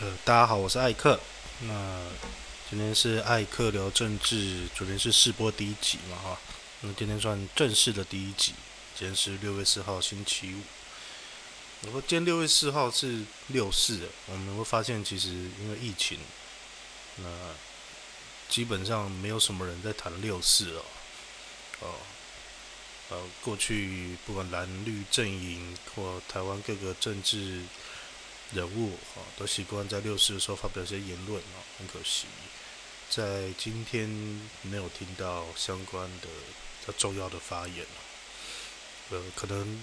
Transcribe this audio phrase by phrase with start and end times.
[0.00, 1.18] 呃，大家好，我是艾克。
[1.62, 1.98] 那
[2.70, 6.38] 今天是艾克聊政治，昨天是试播第一集嘛，哈。
[6.82, 8.54] 那今天算正式的第一集。
[8.96, 10.60] 今天是六月四号，星期五。
[11.82, 16.16] 我说今天六月四号是六四，我们会发现其实因为疫情，
[17.16, 17.26] 那
[18.48, 20.84] 基本上没有什么人在谈六四哦。
[21.80, 21.94] 哦，
[23.08, 27.62] 呃，过去不管蓝绿阵营或台湾各个政治。
[28.54, 32.26] 人物哈都习惯在六四的时候发表一些言论哦，很可惜，
[33.10, 34.08] 在今天
[34.62, 36.28] 没有听到相关的
[36.86, 37.84] 较重要的发言
[39.10, 39.78] 呃，可能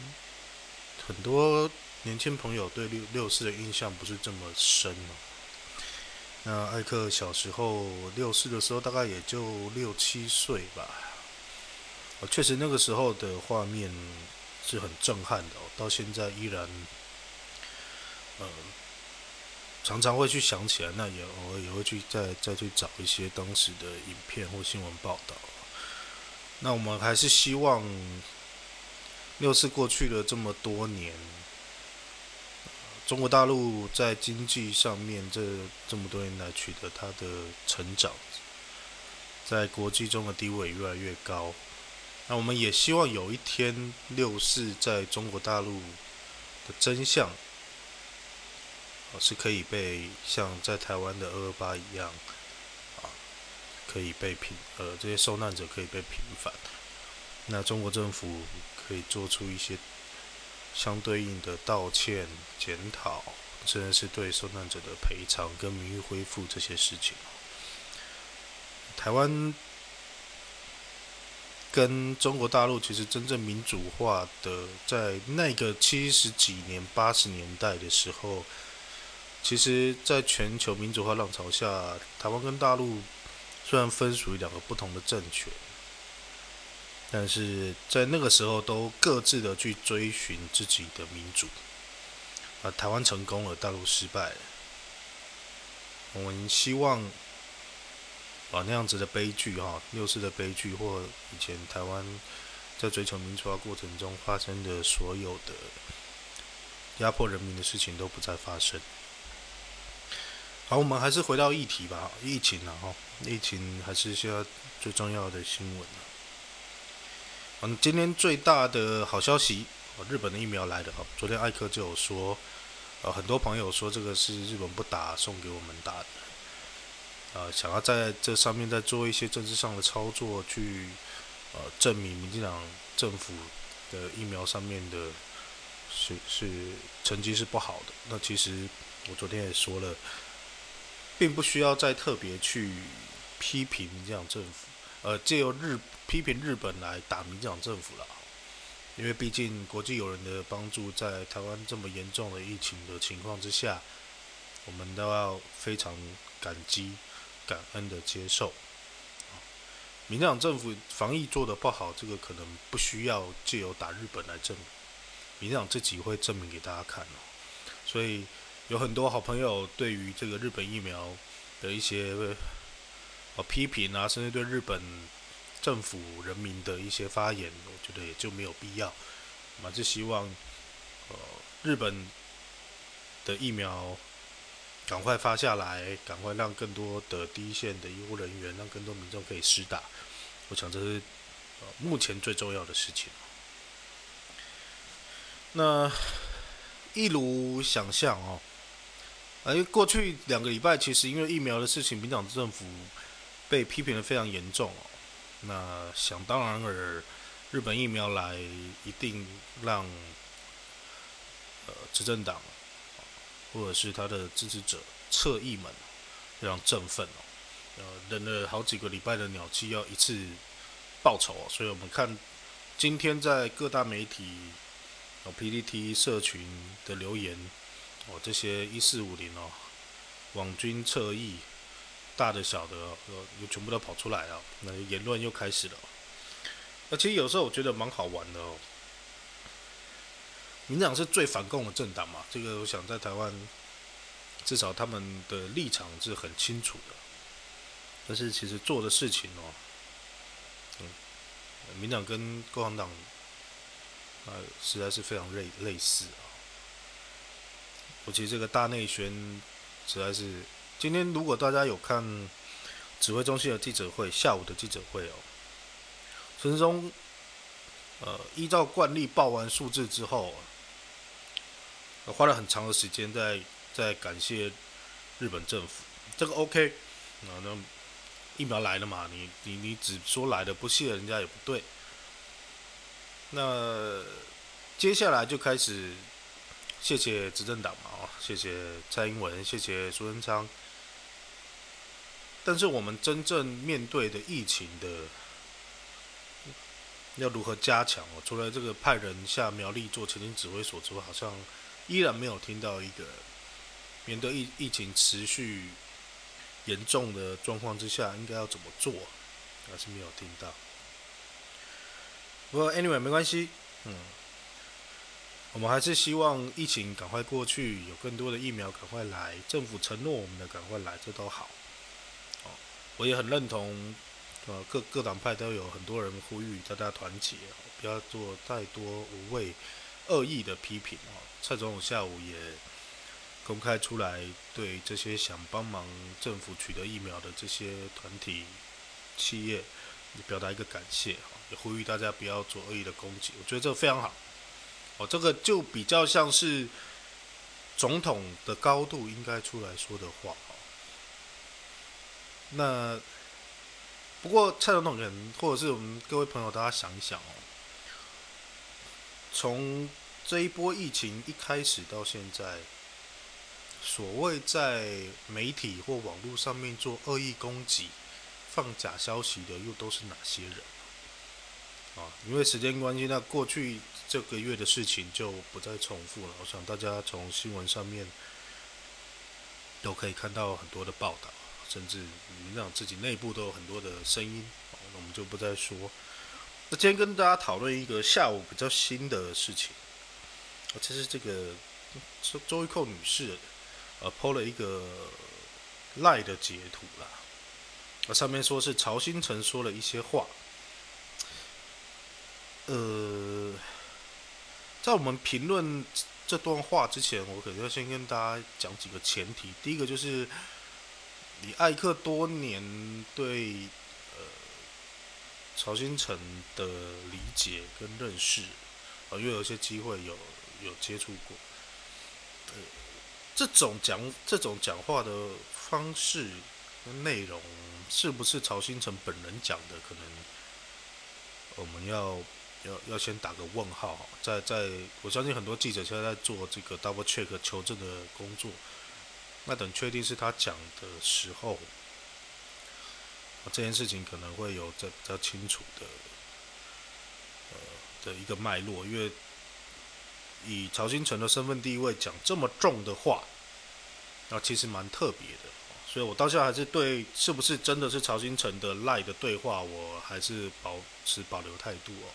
[1.06, 1.70] 很多
[2.02, 5.14] 年轻朋友对六六四的印象不是这么深哦。
[6.44, 10.90] 那艾克小时候六四的时候大概也就六七岁吧，
[12.32, 13.92] 确实那个时候的画面
[14.66, 16.68] 是很震撼的哦，到现在依然。
[18.40, 18.48] 呃，
[19.84, 25.36] 常常会去想起来，那也偶尔也会去再再去找一些当时的影片或新闻报道。
[26.60, 27.84] 那我们还是希望，
[29.38, 31.14] 六四过去了这么多年，
[33.06, 35.42] 中国大陆在经济上面这
[35.88, 38.12] 这么多年来取得它的成长，
[39.46, 41.54] 在国际中的地位越来越高。
[42.28, 45.80] 那我们也希望有一天，六四在中国大陆
[46.68, 47.30] 的真相。
[49.20, 52.10] 是可以被像在台湾的二二八一样，
[53.02, 53.10] 啊，
[53.88, 56.54] 可以被平呃这些受难者可以被平反，
[57.48, 58.42] 那中国政府
[58.88, 59.78] 可以做出一些
[60.74, 62.28] 相对应的道歉、
[62.60, 63.24] 检讨，
[63.66, 67.16] 甚至是对受难者的赔偿跟名誉恢复这些事情。
[68.98, 69.54] 台湾
[71.72, 78.44] 跟中国大陆其实真正民主化的，在那个七十几年、八十年代的时候。
[79.48, 81.68] 其实，在全球民主化浪潮下，
[82.18, 83.00] 台湾跟大陆
[83.64, 85.54] 虽然分属于两个不同的政权，
[87.12, 91.46] 但是在那个时候都各自的去追寻自己的民主。
[92.64, 94.36] 啊，台湾成功了，大陆失败了。
[96.14, 97.08] 我们希望
[98.50, 102.04] 把那样子的悲剧，哈，六四的悲剧，或以前台湾
[102.80, 105.54] 在追求民主化过程中发生的所有的
[106.98, 108.82] 压迫人民的事情，都不再发生。
[110.68, 112.10] 好，我们还是回到议题吧。
[112.24, 112.92] 疫情啊，哈，
[113.24, 114.44] 疫情还是现在
[114.82, 115.88] 最重要的新闻
[117.62, 119.68] 嗯，今天最大的好消息，
[120.10, 120.92] 日本的疫苗来了。
[120.94, 122.36] 哈，昨天艾克就有说，
[123.04, 126.06] 呃，很多朋友说这个是日本不打，送给我们打的。
[127.36, 130.90] 呃，想要在这上面再做一些政治上的操作，去
[131.54, 132.64] 呃证明民进党
[132.98, 133.34] 政府
[133.92, 135.10] 的疫苗上面的
[135.94, 136.50] 是是
[137.04, 137.94] 成绩是不好的。
[138.10, 138.68] 那其实
[139.10, 139.94] 我昨天也说了。
[141.18, 142.70] 并不需要再特别去
[143.40, 144.68] 批评民进党政府，
[145.02, 148.06] 呃，借由日批评日本来打民进党政府了，
[148.98, 153.82] 因为毕竟国际友人的帮助，在台湾这么严重的疫情的情况之下，
[154.66, 155.96] 我们都要非常
[156.42, 156.94] 感激、
[157.48, 158.52] 感恩的接受。
[160.08, 164.66] 民进党政府防疫做得不好，这个可能不需要借由打日本来证明，
[165.40, 167.18] 民进党自己会证明给大家看哦，
[167.86, 168.26] 所以。
[168.70, 171.10] 有很多好朋友对于这个日本疫苗
[171.62, 172.16] 的一些
[173.36, 174.82] 呃批评啊，甚至对日本
[175.62, 178.92] 政府人民的一些发言，我觉得也就没有必要。
[179.62, 180.24] 嘛，就希望
[181.10, 181.16] 呃
[181.62, 182.08] 日本
[183.26, 183.96] 的疫苗
[184.88, 189.84] 赶快发下来，赶快让更多的第一线的医护人员，让更多民众可以施打。
[190.50, 191.00] 我想这是
[191.62, 193.10] 呃目前最重要的事情。
[195.54, 195.92] 那
[196.96, 198.42] 一如想象哦。
[199.48, 202.66] 而过去两个礼拜，其实因为疫苗的事情，民党政府
[203.48, 204.90] 被批评的非常严重哦。
[205.42, 207.04] 那想当然尔，
[207.52, 208.36] 日本疫苗来
[208.84, 209.28] 一定
[209.62, 209.86] 让
[211.68, 212.42] 呃执政党
[213.54, 214.80] 或者是他的支持者
[215.12, 215.72] 侧翼们
[216.42, 217.22] 非常振奋哦。
[217.78, 220.18] 呃，忍了好几个礼拜的鸟气要一次
[221.04, 221.46] 报仇哦。
[221.52, 222.18] 所以我们看
[222.80, 224.24] 今天在各大媒体、
[225.26, 226.48] 哦 PPT 社群
[226.88, 227.38] 的留言。
[228.08, 229.52] 哦，这些一四五零哦，
[230.34, 231.38] 网军侧翼，
[232.16, 235.74] 大的小的，呃，又全部都跑出来了，那言论又开始了。
[236.90, 238.56] 那其实有时候我觉得蛮好玩的哦。
[240.68, 243.34] 民党是最反共的政党嘛，这个我想在台湾，
[244.44, 246.96] 至少他们的立场是很清楚的。
[248.08, 249.54] 但是其实做的事情哦，
[250.80, 250.88] 嗯，
[251.80, 252.90] 民党跟共产党，
[254.28, 256.25] 啊，实在是非常类类似啊。
[258.06, 259.12] 我其实这个大内宣
[259.88, 260.42] 实在是。
[260.78, 262.04] 今天如果大家有看
[263.00, 265.14] 指挥中心的记者会，下午的记者会哦，
[266.42, 266.92] 陈松
[268.02, 270.36] 呃依照惯例报完数字之后，
[272.06, 273.40] 花了很长的时间在
[273.74, 274.52] 在感谢
[275.20, 275.84] 日本政府，
[276.18, 276.74] 这个 OK
[277.24, 277.58] 啊，那
[278.36, 281.64] 疫苗来了嘛，你你你只说来了，不谢人家也不对。
[283.30, 284.04] 那
[284.78, 285.94] 接下来就开始
[286.86, 288.54] 谢谢执政党嘛，哦，谢谢
[288.92, 290.48] 蔡英文，谢谢苏贞昌。
[292.44, 294.88] 但是我们真正面对的疫情的
[297.16, 298.22] 要如何加强哦？
[298.24, 301.34] 除了这个派人下苗栗做前进指挥所之外，好像
[301.88, 303.04] 依然没有听到一个
[304.06, 305.70] 面对疫疫情持续
[306.66, 308.94] 严重的状况之下，应该要怎么做，
[309.72, 310.54] 还是没有听到。
[312.52, 313.50] 不过 anyway 没关系，
[313.86, 313.96] 嗯，
[315.56, 321.50] 我们还是希望疫情赶快过去，有更多的疫苗赶快来，政府承诺我们的赶快来，这都好。
[322.44, 322.52] 哦
[322.98, 323.96] 我也很认同，
[324.48, 327.38] 呃，各各党派都有很多人呼吁大家团结，
[327.80, 329.54] 不要做太多无谓、
[330.08, 331.24] 恶意的批评哦。
[331.42, 332.36] 蔡总统下午也
[333.46, 335.88] 公开出来，对这些想帮忙
[336.20, 338.44] 政府取得疫苗的这些团体、
[339.16, 339.64] 企业，
[340.28, 341.12] 表达一个感谢
[341.50, 343.32] 也呼吁大家不要做恶意的攻击。
[343.40, 344.14] 我觉得这非常好，
[344.98, 346.68] 哦，这个就比较像是
[347.76, 350.56] 总统的高度应该出来说的话哦。
[352.52, 353.00] 那
[354.22, 357.34] 不过蔡总统人，或者是我们各位朋友，大家想一想哦，
[359.34, 359.90] 从
[360.26, 362.60] 这一波疫情一开始到现在，
[363.84, 367.90] 所谓在媒体或网络上面做恶意攻击、
[368.52, 370.54] 放假消息的，又都是哪些人？
[371.98, 373.80] 啊，因为时间关系，那过去
[374.16, 376.34] 这个月的事情就不再重复了。
[376.40, 378.08] 我想大家从新闻上面
[379.82, 381.30] 都可以看到很多的报道。
[381.68, 385.76] 甚至民党自己内部都有很多的声音，那我们就不再说。
[386.70, 389.72] 那今天跟大家讨论一个下午比较新的事情，
[390.80, 391.50] 这是这个
[392.22, 393.38] 周周玉蔻女士
[394.00, 394.88] 呃，PO 了一个
[395.96, 397.08] 赖的截图啦，
[398.08, 400.28] 那上面说是曹新成说了一些话，
[402.68, 403.52] 呃，
[404.86, 405.84] 在我们评论
[406.28, 410.28] 这段话之前，我可能要先跟大家讲几个前提，第一个就是。
[411.44, 413.68] 以艾克多年对
[414.16, 414.24] 呃
[415.58, 416.18] 曹新成
[416.56, 416.66] 的
[417.12, 418.42] 理解跟认识，
[419.10, 420.18] 啊，因为有些机会有
[420.64, 421.36] 有接触过，
[422.48, 422.54] 呃，
[423.36, 425.12] 这种讲这种讲话的
[425.52, 426.30] 方式
[426.86, 427.42] 跟内容，
[427.90, 429.76] 是不是曹新成本人讲的？
[429.90, 430.04] 可能
[431.58, 432.18] 我们要
[432.66, 434.08] 要要先打个问号。
[434.22, 434.70] 在在
[435.02, 437.86] 我相信很多记者现在在做这个 double check 求证的
[438.18, 438.52] 工作。
[439.46, 441.60] 那等确定是他讲的时候，
[443.54, 445.86] 这件事情可能会有这比较清楚的，
[447.52, 447.58] 呃
[448.04, 448.84] 的一个脉络。
[448.86, 449.12] 因为
[450.48, 453.24] 以曹新成的身份地位讲这么重的话，
[454.30, 455.50] 那其实蛮特别的。
[455.88, 460.76] 所以我到现在还是对是不是真的是曹新成的赖的对话，我还是保
[461.06, 462.10] 持保留态度哦。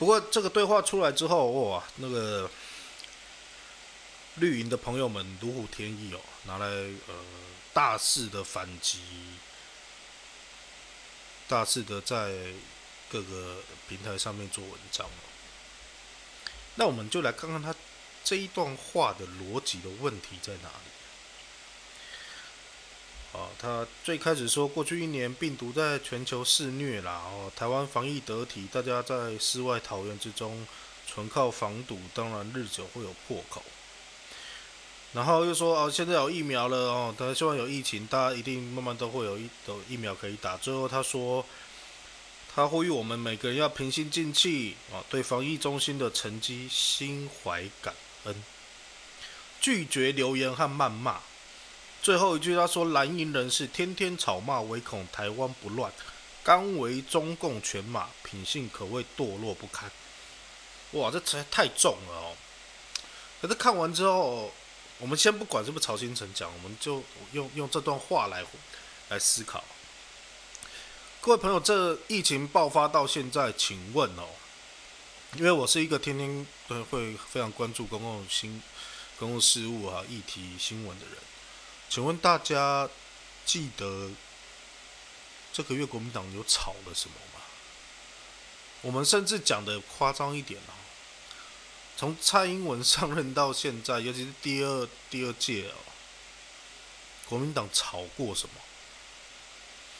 [0.00, 2.50] 不过这个对话出来之后，哇，那个。
[4.36, 7.14] 绿营的朋友们如虎添翼哦，拿来呃
[7.74, 9.00] 大肆的反击，
[11.48, 12.32] 大肆的在
[13.10, 13.56] 各个
[13.88, 15.22] 平台上面做文章哦。
[16.76, 17.74] 那我们就来看看他
[18.22, 20.90] 这一段话的逻辑的问题在哪里。
[23.32, 30.66] 啊，他最开始说过去一年病毒在全球肆虐啦，哦，台湾防疫得体，大家在世外桃源之中
[31.06, 33.62] 纯靠防堵，当然日久会有破口。
[35.12, 40.56] 然后又说哦，现在有疫苗了哦，他希望有疫情，大家一定慢慢都会有一有疫苗可以打。
[40.56, 41.46] 最后他说，
[42.52, 47.94] 他呼吁我们每个人要平心静气啊，对防疫中心的成绩心怀感
[48.24, 48.34] 恩，
[49.60, 51.20] 拒绝留言和谩骂。
[52.02, 55.92] 最后一句他说，蓝营人士天天吵骂，唯恐台湾不乱，
[56.42, 59.90] 刚为中共犬马，品性可谓堕落不堪。
[60.92, 62.36] 哇，这词太重了哦。
[63.40, 64.52] 可是看完之后。
[65.02, 67.02] 我们先不管是不是曹新成讲，我们就
[67.32, 68.44] 用用这段话来
[69.08, 69.64] 来思考。
[71.22, 74.28] 各位朋友，这疫情爆发到现在，请问哦，
[75.36, 78.62] 因为我是一个天天都会非常关注公共新
[79.18, 81.14] 公共事务啊、议题新闻的人，
[81.90, 82.88] 请问大家
[83.44, 84.08] 记得
[85.52, 87.40] 这个月国民党有吵了什么吗？
[88.80, 90.72] 我们甚至讲的夸张一点哦。
[91.96, 95.74] 从蔡英文上任到现在，尤其是第二第二届哦，
[97.28, 98.54] 国民党吵过什么？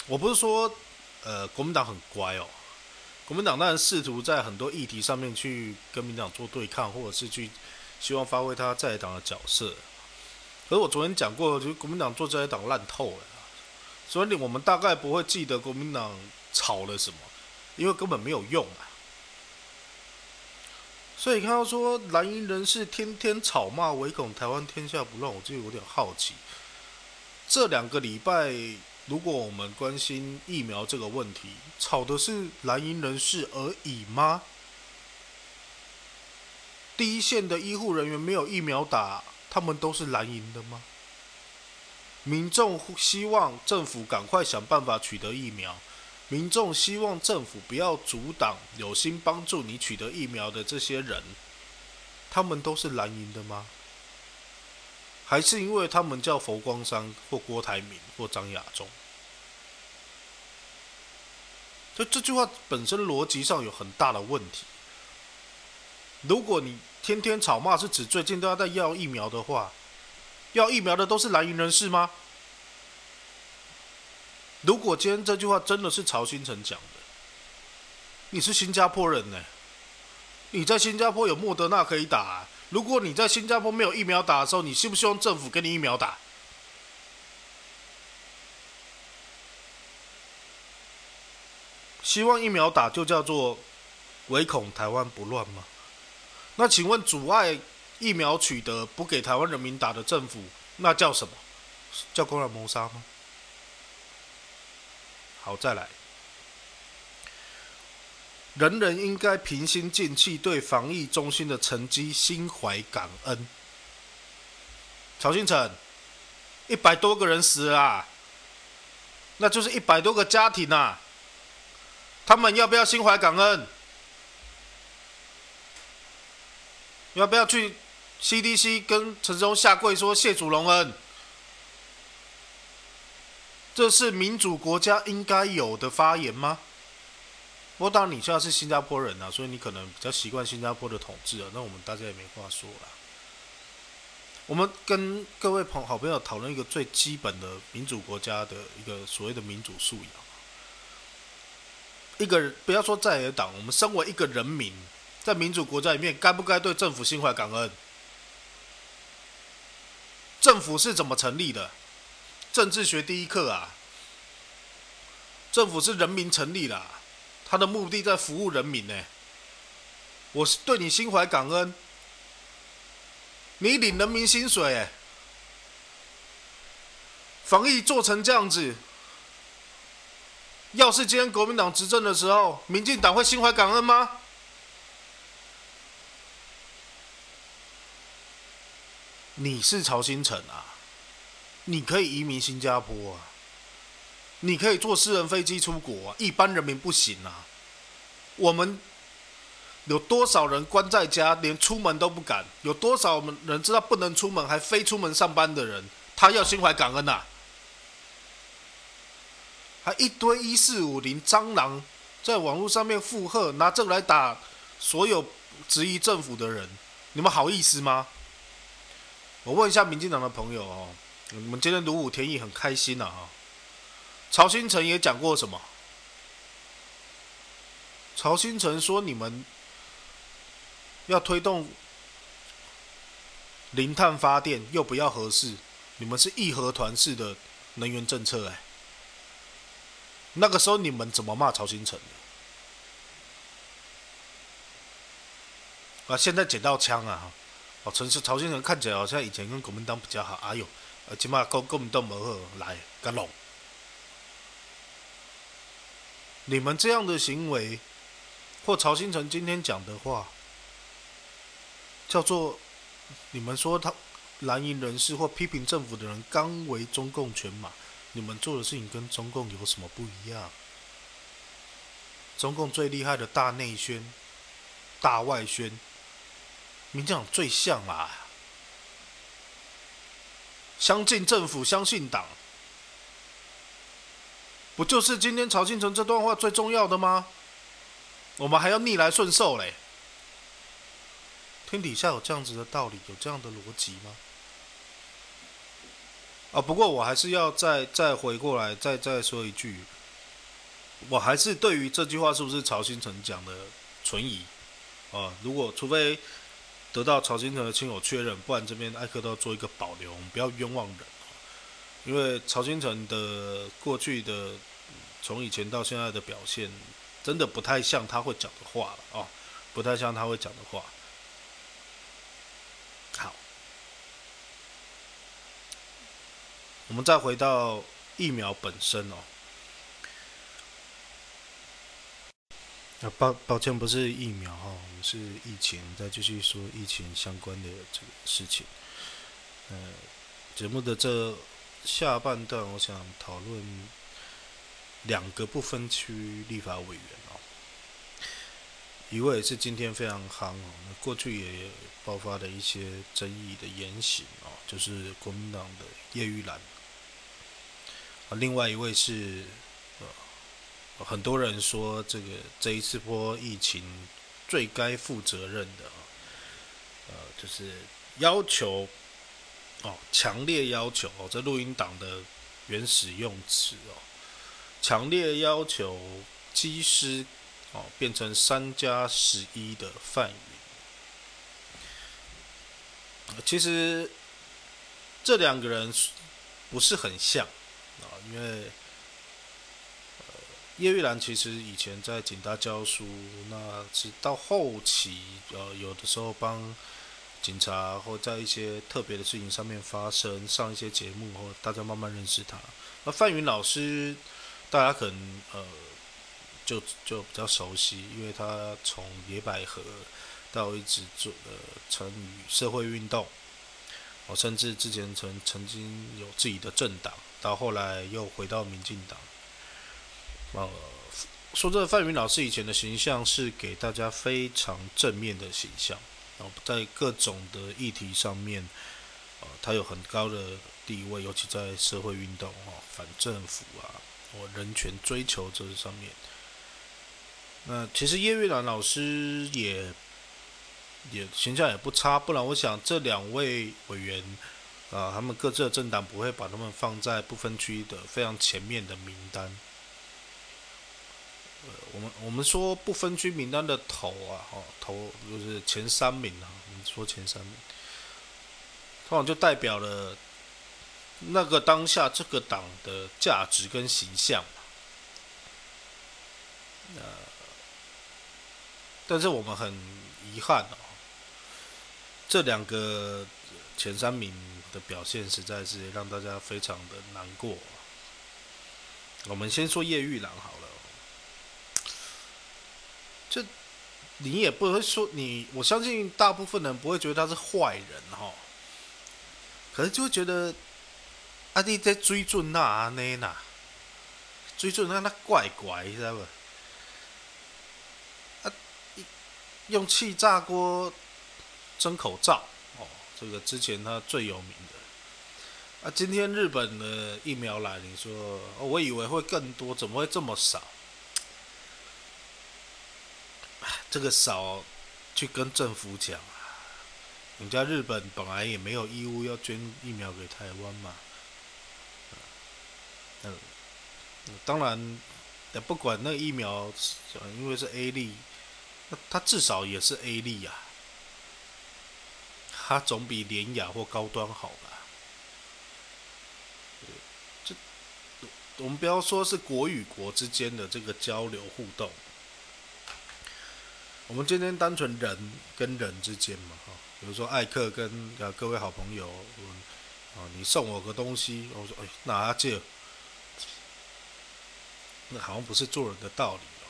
[0.07, 0.73] 我不是说
[1.25, 2.47] 呃国民党很乖哦，
[3.27, 7.51] 国民党当然试图在很多议题上面去跟民党做对抗，或者是去
[7.99, 9.75] 希望发挥他在党的角色。
[10.71, 13.25] 可是我昨天讲过，就国民党做这一党烂透了，
[14.09, 16.17] 所以我们大概不会记得国民党
[16.53, 17.17] 吵了什么，
[17.75, 18.87] 因为根本没有用啊。
[21.19, 26.35] 所以看到说蓝营人士天天吵骂，唯恐台湾天下不乱，我就有点好奇。
[27.49, 28.53] 这两个礼拜，
[29.07, 31.49] 如果我们关心疫苗这个问题，
[31.81, 34.43] 吵的是蓝营人士而已吗？
[36.97, 40.81] 第一线的医护人员没有疫苗打，他们都是蓝营的吗？
[42.23, 45.77] 民众希望政府赶快想办法取得疫苗。
[46.29, 51.23] 民众希望政府不要阻挡有心帮助你取得疫苗的这些人，
[52.31, 53.67] 他们都是蓝营的吗？
[55.27, 58.87] 还是因为他们叫佛光山或郭台铭或张亚中？
[61.97, 64.65] 就这句话本身逻辑上有很大的问题。
[66.23, 69.73] 如果你天天吵骂是指最近都要在要疫苗的话，
[70.53, 72.11] 要疫苗的都是蓝营人士吗？
[74.63, 77.01] 如果今天这句话真的是曹新成讲的，
[78.31, 79.39] 你是新加坡人呢？
[80.51, 82.19] 你在新加坡有莫德纳可以打。
[82.19, 86.17] 啊如果你在新加坡没有疫苗打的时候，你希不希望政府给你疫苗打？
[92.03, 93.59] 希望疫苗打就叫做
[94.29, 95.65] 唯恐台湾不乱吗？
[96.61, 97.59] 那请问阻碍
[98.01, 100.45] 疫苗取得不给台湾人民打的政府，
[100.77, 101.33] 那叫什么？
[102.13, 103.03] 叫公然谋杀吗？
[105.41, 105.89] 好，再来。
[108.57, 113.49] 人人应该平心静气，对防疫中心的成绩心怀感恩。
[115.19, 115.71] 曹新成，
[116.67, 118.05] 一百多个人死了，
[119.39, 121.01] 那就是一百多个家庭啊。
[122.27, 123.67] 他们要不要心怀感恩？
[127.15, 127.75] 要不要去
[128.23, 130.93] CDC 跟陈忠下跪说谢主隆恩？
[133.75, 136.59] 这是民主国家应该有的发言吗？
[137.79, 141.47] 不过当然，你现在是新加坡人啊，所以你可能比较习惯新加坡的统治啊。
[141.55, 142.89] 那我们大家也没话说了。
[144.47, 150.07] 我们跟各位朋好朋友讨论一个最基本的民主国家的一个所谓的民主素养。
[152.19, 154.75] 一个人不要说在野党，我们身为一个人民，
[155.23, 157.71] 在民主国家里面，该不该对政府心怀感恩？
[160.41, 161.71] 政府是怎么成立的？
[162.53, 163.71] 政治学第一课啊，
[165.53, 166.83] 政府是人民成立的，
[167.45, 169.05] 他的目的在服务人民呢。
[170.33, 171.75] 我是对你心怀感恩，
[173.59, 174.89] 你领人民薪水，
[177.45, 178.75] 防疫做成这样子，
[180.73, 184.09] 要是今天国民党执政的时候，民进党会心怀感恩吗？
[189.43, 190.65] 你是曹新成啊。
[191.65, 193.21] 你可以移民新加坡啊，
[194.41, 197.47] 你可以坐私人飞机出国啊，一般人民不行啊。
[198.37, 198.79] 我们
[199.85, 202.45] 有多少人关在家，连出门都不敢？
[202.63, 205.85] 有多少人知道不能出门，还非出门上班的人，
[206.17, 207.21] 他要心怀感恩呐？
[209.85, 211.83] 还一堆一四五零蟑螂
[212.23, 214.37] 在网络上面附和，拿这个来打
[214.79, 215.25] 所有
[215.69, 216.69] 质疑政府的人，
[217.13, 218.07] 你们好意思吗？
[219.45, 220.89] 我问一下民进党的朋友哦。
[221.33, 223.05] 你们今天如虎添翼，很开心呐！
[223.05, 223.29] 哈，
[224.33, 225.61] 曹新成也讲过什么？
[228.17, 229.45] 曹新成说：“你们
[231.07, 231.69] 要推动
[233.71, 235.55] 零碳发电，又不要核适，
[235.99, 237.37] 你们是义和团式的
[237.75, 238.59] 能源政策。”哎，
[240.35, 241.97] 那个时候你们怎么骂曹新成
[246.09, 246.13] 的？
[246.13, 247.31] 啊，现在捡到枪啊！
[247.85, 250.35] 哦，陈是曹新成看起来好像以前跟国民党比较好。
[250.43, 250.67] 哎呦！
[251.09, 253.29] 而且嘛，根根本都无好来干龙。
[256.45, 257.81] 你们这样的行为，
[258.65, 260.29] 或曹新成今天讲的话，
[262.09, 262.59] 叫做
[263.33, 263.93] 你们说他
[264.41, 267.73] 蓝营人士或批评政府的人刚为中共犬马，
[268.13, 270.51] 你们做的事情跟中共有什么不一样？
[272.39, 274.13] 中共最厉害的大内宣、
[275.01, 275.71] 大外宣，
[276.93, 278.11] 民进党最像啦。
[280.79, 282.25] 相信政府，相信党，
[284.77, 287.27] 不就是今天曹庆成这段话最重要的吗？
[288.39, 289.75] 我们还要逆来顺受嘞？
[291.69, 294.17] 天底下有这样子的道理，有这样的逻辑吗？
[296.53, 299.85] 啊，不过我还是要再再回过来，再再说一句，
[301.11, 303.53] 我还是对于这句话是不是曹新成讲的
[304.03, 304.45] 存疑
[305.13, 305.33] 啊。
[305.43, 306.19] 如果除非
[306.93, 310.97] 得到曹金城的亲友确认，不然这边艾克都要做一个保留，我们不要冤枉人
[312.05, 314.53] 因为曹金城的过去的
[315.23, 316.71] 从以前到现在的表现，
[317.23, 319.29] 真的不太像他会讲的话了啊，
[319.75, 320.83] 不太像他会讲的话。
[323.17, 323.35] 好
[326.89, 327.85] 我们再回到
[328.17, 329.17] 疫苗本身哦，
[333.01, 338.67] 啊，抱抱歉，不是疫苗哈，是疫情，再继续说疫情相关的这个事情。
[339.71, 339.93] 呃，
[340.55, 341.35] 节目的这
[341.83, 343.89] 下半段，我想讨论
[345.05, 347.41] 两个不分区立法委员哦，
[349.09, 351.71] 一位是今天非常夯哦，那过去也
[352.05, 356.57] 爆发的一些争议的言行哦，就是国民党的叶玉兰。
[358.29, 359.45] 啊另外一位是，
[361.05, 362.27] 很多人说这个
[362.61, 363.83] 这一次波疫情
[364.49, 365.85] 最该负责任的，
[367.09, 367.73] 呃，就是
[368.19, 368.89] 要求，
[369.83, 372.21] 哦，强烈要求哦，这录音档的
[372.69, 373.97] 原始用词哦，
[374.83, 375.99] 强烈要求
[376.53, 377.25] 机师
[377.73, 380.37] 哦变成三加十一的范云。
[383.45, 384.11] 其实
[385.23, 385.93] 这两个人
[386.71, 387.47] 不是很像。
[388.01, 388.71] 啊，因为，
[390.81, 393.07] 叶玉兰其实以前在警大教书，
[393.51, 395.19] 那是到后期
[395.53, 396.75] 呃，有的时候帮
[397.43, 402.59] 警察或在一些特别的事情上面发生，上一些节目或大家慢慢认识他。
[403.05, 404.17] 那范云老师，
[404.71, 405.63] 大家可能呃
[406.65, 409.83] 就就比较熟悉，因为他从野百合
[410.51, 411.53] 到一直做呃
[411.91, 413.27] 参与社会运动，
[414.29, 417.13] 哦，甚至之前曾曾经有自己的政党。
[417.43, 419.19] 到后来又回到民进党。
[420.53, 420.69] 呃，
[421.55, 425.99] 说这范云老师以前的形象是给大家非常正面的形象，
[426.39, 428.69] 然后在各种的议题上面，
[429.41, 434.01] 呃，他有很高的地位，尤其在社会运动哦，反政府啊，
[434.33, 436.11] 或人权追求这上面。
[437.65, 439.93] 那其实叶玉兰老师也
[441.13, 444.25] 也形象也不差，不然我想这两位委员。
[444.91, 449.57] 啊，他们各自的政党不会把他们放在不分区的非常前面的名单。
[451.67, 457.53] 呃，我们我们说不分区名单的头啊，哦，头就是前三名啊，我们说前三名，
[459.09, 460.17] 通常就代表了
[461.19, 464.45] 那个当下这个党的价值跟形象。
[466.97, 467.03] 呃，
[469.07, 469.73] 但是我们很
[470.33, 470.77] 遗憾哦，
[472.29, 473.27] 这两个
[473.77, 474.33] 前三名。
[474.73, 477.59] 的表现实在是让大家非常的难过。
[479.27, 480.53] 我们先说叶玉郎好，
[483.29, 483.45] 这
[484.23, 488.33] 你也不会说你，我相信大部分人不会觉得他是坏人哈，
[489.75, 490.55] 可是就会觉得
[491.55, 493.35] 阿弟在追逐那阿内呐，
[494.59, 496.21] 追逐那那怪怪，知道不？
[498.49, 498.53] 啊，
[499.69, 500.93] 用气炸锅
[501.79, 502.45] 蒸口罩
[502.79, 502.87] 哦。
[503.19, 508.13] 这个之前他最有名的啊，今天日本的疫苗来，你说
[508.59, 510.63] 哦我以为会更多，怎么会这么少？
[513.91, 514.65] 这个少
[515.15, 516.33] 去跟政府讲啊，
[517.39, 520.95] 人家日本本来也没有义务要捐疫苗给台湾嘛。
[523.23, 523.37] 嗯，
[524.45, 525.01] 当然，
[525.67, 526.73] 不管那疫苗，
[527.37, 528.15] 因为是 A 粒，
[528.89, 530.53] 那它至少也是 A 粒呀。
[532.53, 534.79] 它总比廉雅或高端好吧？
[537.45, 537.55] 这
[538.59, 541.91] 我们不要说是国与国之间的这个交流互动，
[544.11, 549.07] 我们今天单纯人跟人之间嘛，哈，比如说艾克跟呃各位好朋友，
[550.17, 552.61] 啊，你送我个东西，我说哎，拿借，
[555.11, 556.67] 那好像不是做人的道理哦。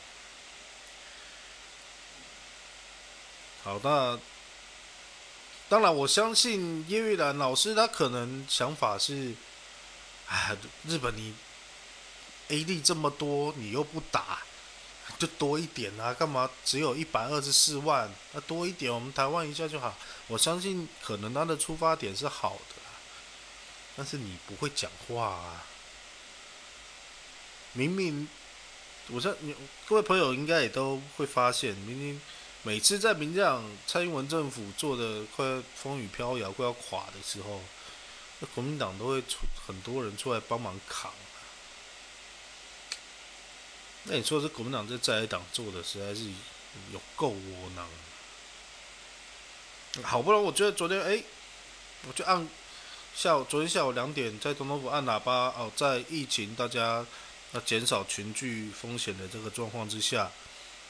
[3.63, 4.19] 好，那。
[5.67, 9.33] 当然，我相信叶玉兰老师，他可能想法是：
[10.27, 11.33] 哎，日本你
[12.49, 14.43] A 力这么多，你又不打，
[15.17, 16.13] 就多一点啊？
[16.13, 18.09] 干嘛只有一百二十四万？
[18.33, 19.95] 那多一点，我们台湾一下就好。
[20.27, 22.75] 我相信，可能他的出发点是好的，
[23.95, 25.63] 但是你不会讲话啊！
[27.73, 28.27] 明明，
[29.09, 29.55] 我这你
[29.87, 32.21] 各位朋友应该也都会发现，明明
[32.63, 37.61] 每次在民进党蔡英文政府做的快风雨飘摇、快要垮的时候，
[38.39, 41.11] 那国民党都会出很多人出来帮忙扛。
[44.03, 46.29] 那你说这国民党在在野党做的实在是
[46.91, 47.87] 有够窝囊。
[50.03, 51.23] 好不容易，我觉得昨天哎，
[52.07, 52.47] 我就按
[53.15, 57.05] 下午昨天下午两点在总统府按喇叭哦，在疫情大家
[57.53, 60.31] 要减少群聚风险的这个状况之下。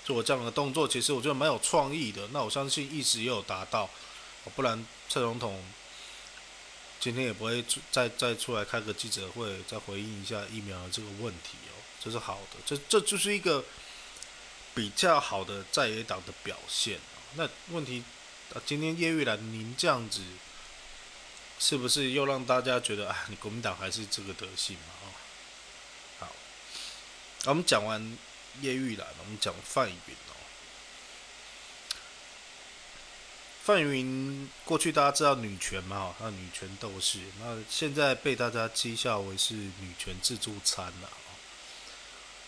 [0.04, 2.28] 做这样的动作，其实我觉得蛮有创意的。
[2.30, 3.88] 那我相信意识也有达到，
[4.56, 5.64] 不然蔡总统
[7.00, 11.56] 今天也不会再再出来开个记者会，再回应一下疫苗的这个问题。
[12.04, 13.64] 这是好的，这这就是一个
[14.74, 17.00] 比较好的在野党的表现。
[17.36, 18.04] 那问题
[18.54, 20.22] 啊，今天叶玉兰您这样子，
[21.60, 24.94] 是不是又让大家觉得啊，你国民党还是这个德性嘛？
[25.04, 25.06] 哦，
[26.20, 26.36] 好，
[27.46, 28.18] 我们讲完。
[28.62, 30.36] 叶玉兰，我们讲范云哦。
[33.64, 36.14] 范云过去大家知道女权嘛？
[36.20, 41.10] 那女权斗士，那现在被大家讥笑为是女权自助餐了！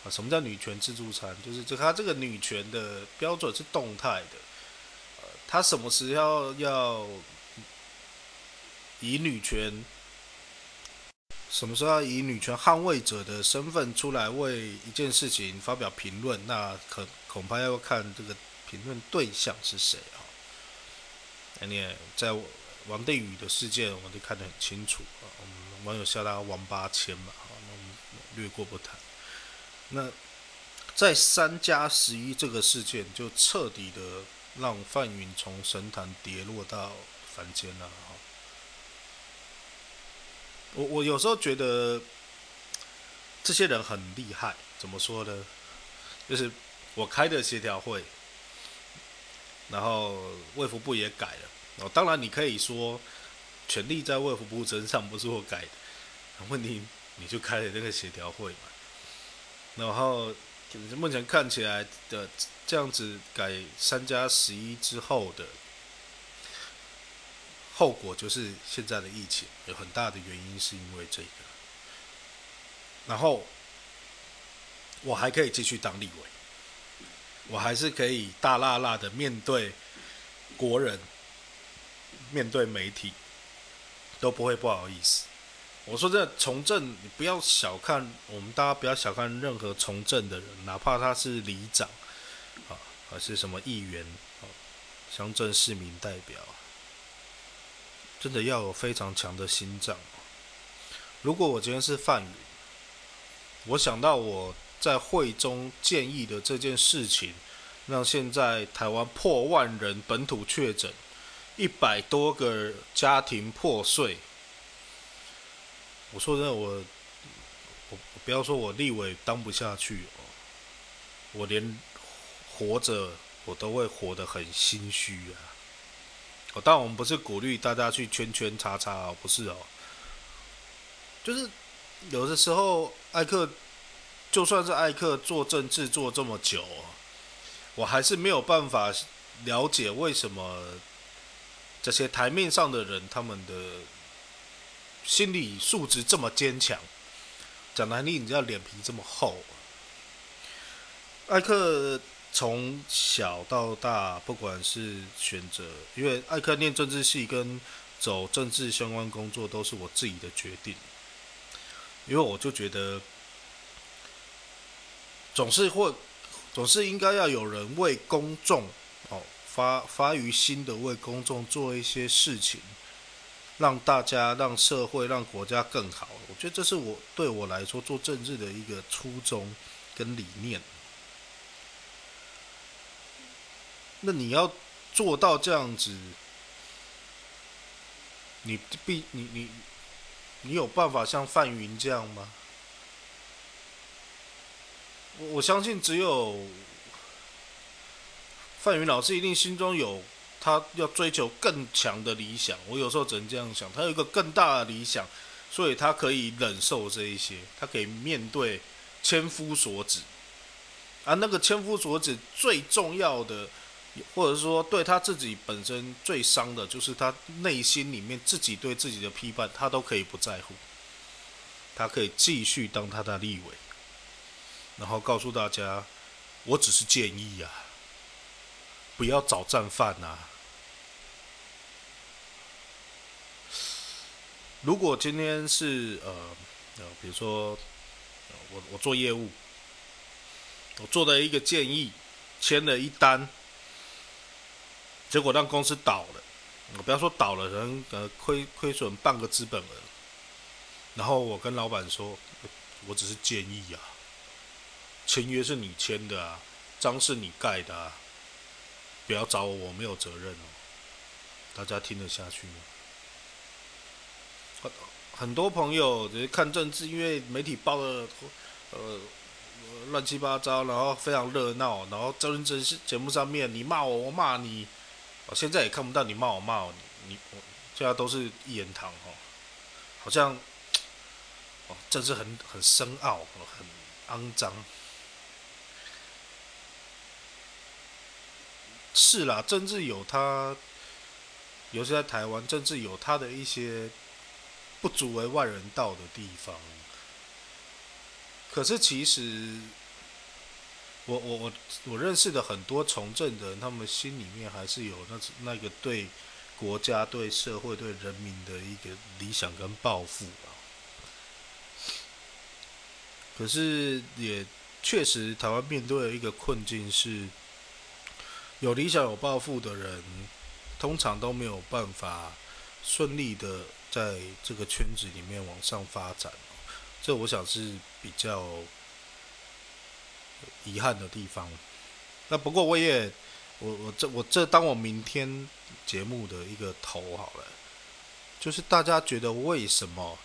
[0.04, 1.36] 啊什么叫女权自助餐？
[1.44, 4.38] 就是这她这个女权的标准是动态的，
[5.22, 7.08] 呃，她什么时候要
[9.00, 9.84] 以女权？
[11.50, 16.48] 什么时候要以女权捍卫者的身份出来为一件事情发表评论？
[16.48, 18.36] 那可恐怕要看这个
[18.68, 20.18] 评论对象是谁啊？
[21.60, 21.88] 那你
[22.18, 22.36] 在
[22.88, 25.30] 王定宇的事件，我们都看得很清楚啊。
[25.40, 27.96] 我们网友笑他王八千嘛，好，那我们
[28.36, 28.98] 略过不谈。
[29.96, 30.10] 那
[30.96, 34.02] 在三加十一这个事件，就彻底的
[34.60, 36.92] 让范云从神坛跌落到
[37.36, 38.16] 凡间了哈。
[40.76, 42.02] 我我有时候觉得
[43.44, 45.46] 这些人很厉害，怎么说呢？
[46.28, 46.50] 就是
[46.96, 48.04] 我开的协调会，
[49.70, 51.50] 然后卫福部也改了。
[51.86, 53.00] 哦，当然你可以说
[53.68, 55.68] 权力在卫福部身上，不是我改的。
[56.50, 56.82] 问题
[57.18, 58.73] 你就开了这个协调会嘛。
[59.76, 60.34] 然后
[60.96, 62.28] 目前看起来的
[62.66, 65.46] 这样子改三加十一之后的。
[67.76, 71.28] 后果就是现在的疫情有很大的原因是因为这个，
[73.08, 73.44] 然后
[75.02, 77.08] 我还可以继续当立委，
[77.48, 79.72] 我还是可以大辣辣的面对
[80.56, 81.00] 国人，
[82.30, 83.12] 面对媒体
[84.20, 85.26] 都不会不好意思。
[85.86, 91.90] 我说这从政，你不要小看我们大家不要小看任何从政的人，哪怕他是里长
[92.70, 94.02] 啊，还是什么议员
[94.42, 94.48] 啊，
[95.12, 96.38] 乡镇市民代表。
[98.22, 99.98] 真的要有非常强的心脏。
[101.22, 102.36] 如果我今天是范宇，
[103.66, 107.34] 我想到我在会中建议的这件事情，
[107.88, 110.90] 让现在台湾破万人本土确诊，
[111.58, 114.18] 一百多个家庭破碎。
[116.14, 116.84] 我说真的，我
[117.90, 120.22] 我不要说我立委当不下去哦，
[121.34, 121.80] 我连
[122.56, 123.12] 活着
[123.46, 125.36] 我都会活得很心虚啊。
[126.54, 129.58] 哦，但我们不是鼓励大家去圈圈叉叉哦，不是哦，
[131.24, 131.50] 就是
[132.12, 133.50] 有的时候艾克
[134.32, 136.86] 就算是艾克做政治做这么久，哦
[137.76, 138.94] 我还是没有办法
[139.46, 140.64] 了解为什么
[141.82, 143.54] 这些台面上的人他们的
[145.06, 146.80] 心理素质这么坚强，
[147.76, 149.38] 讲难听，你知道脸皮这么厚，
[151.28, 152.00] 艾克。
[152.36, 155.64] 从小到大，不管是选择，
[155.94, 157.62] 因为艾克念政治系跟
[158.00, 160.74] 走政治相关工作都是我自己的决定，
[162.08, 163.00] 因为我就觉得
[165.36, 165.94] 总是会，
[166.56, 168.68] 总是应该要有人为公众
[169.10, 172.60] 哦发发于心的为公众做一些事情，
[173.58, 176.08] 让大家、让社会、让国家更好。
[176.28, 179.56] 我觉得这是我对我来说做政治的一个初衷
[179.96, 180.62] 跟理念。
[184.02, 184.52] 那你要
[184.94, 185.98] 做到这样子，
[188.42, 189.50] 你必你你
[190.42, 192.30] 你有办法像范云这样吗？
[195.20, 196.44] 我我相信只有
[198.60, 200.02] 范云老师一定心中有
[200.44, 202.58] 他要追求更强的理想。
[202.68, 205.08] 我有时候只能这样想，他有一个更大的理想，
[205.50, 208.60] 所以他可以忍受这一些，他可以面对
[209.02, 210.02] 千夫所指。
[211.06, 213.48] 而那个千夫所指最重要的。
[214.16, 220.56] 或者说，对他自己本身最伤的，就是他内心里面自己对自己的批判，他都可以不在乎，
[221.76, 223.54] 他可以继续当他的立委，
[224.78, 225.86] 然后告诉大家，
[226.46, 227.46] 我只是建议啊，
[228.98, 230.18] 不要找战犯啊。
[234.64, 236.12] 如果今天是呃
[236.78, 237.50] 呃，比如说
[238.52, 239.30] 我我做业务，
[240.80, 241.92] 我做的一个建议，
[242.40, 243.28] 签了一单，
[245.10, 246.24] 结果让公司倒了，
[246.78, 249.76] 我不要说倒了，可能呃亏亏损半个资本额，
[250.96, 252.18] 然后我跟老板说，
[252.88, 253.80] 我只是建议啊，
[255.06, 256.40] 签约是你签的啊，
[256.80, 257.92] 章是你盖的啊，
[259.08, 260.48] 不要找我，我没有责任哦，
[261.54, 262.54] 大家听得下去吗？
[265.16, 268.06] 很多朋友就是看政治，因为媒体报的
[268.72, 269.00] 呃
[269.92, 274.68] 乱七八糟，然后非常热闹，然后真真是节目上面你骂我，我骂你，
[275.28, 276.74] 我现在也看不到你骂我骂我，
[277.08, 277.38] 你我
[277.76, 279.14] 现在都是一言堂哦，
[280.04, 280.36] 好像
[281.68, 283.20] 哦政治很很深奥，
[284.08, 284.52] 很肮脏。
[288.96, 290.56] 是啦，政治有它，
[291.72, 293.90] 尤其在台湾，政治有它的一些。
[294.84, 296.54] 不足为外人道的地方，
[298.52, 299.62] 可是其实，
[301.06, 301.54] 我我我
[301.86, 306.08] 我认识的很多从政的人，他们心里面还是有那那个对
[306.58, 310.52] 国家、对社会、对人民的一个理想跟抱负啊。
[313.38, 314.46] 可是也
[314.82, 317.30] 确实，台湾面对的一个困境是，
[318.60, 320.04] 有理想、有抱负的人，
[320.78, 322.34] 通常都没有办法
[322.84, 323.62] 顺利的。
[323.94, 326.34] 在这个圈子里面往上发展，
[327.04, 328.44] 这我想是比较
[330.66, 331.48] 遗憾的地方。
[332.30, 333.12] 那不过我也，
[333.60, 335.48] 我我这我这当我明天
[335.86, 337.46] 节目的一个头好了，
[338.40, 340.18] 就是大家觉得为什么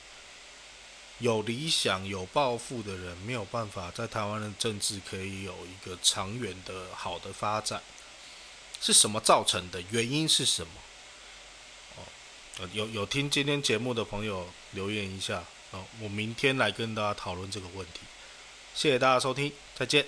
[1.18, 7.82] 有理想、有抱负的人没有办法在台湾的政治可以有一个长远的好的发展？
[8.80, 9.82] 是什么造成的？
[9.90, 10.72] 原因是什么？
[12.72, 15.36] 有有听今天节目的朋友留言一下，
[15.70, 18.00] 啊，我明天来跟大家讨论这个问题。
[18.74, 20.04] 谢谢大家收听，再见。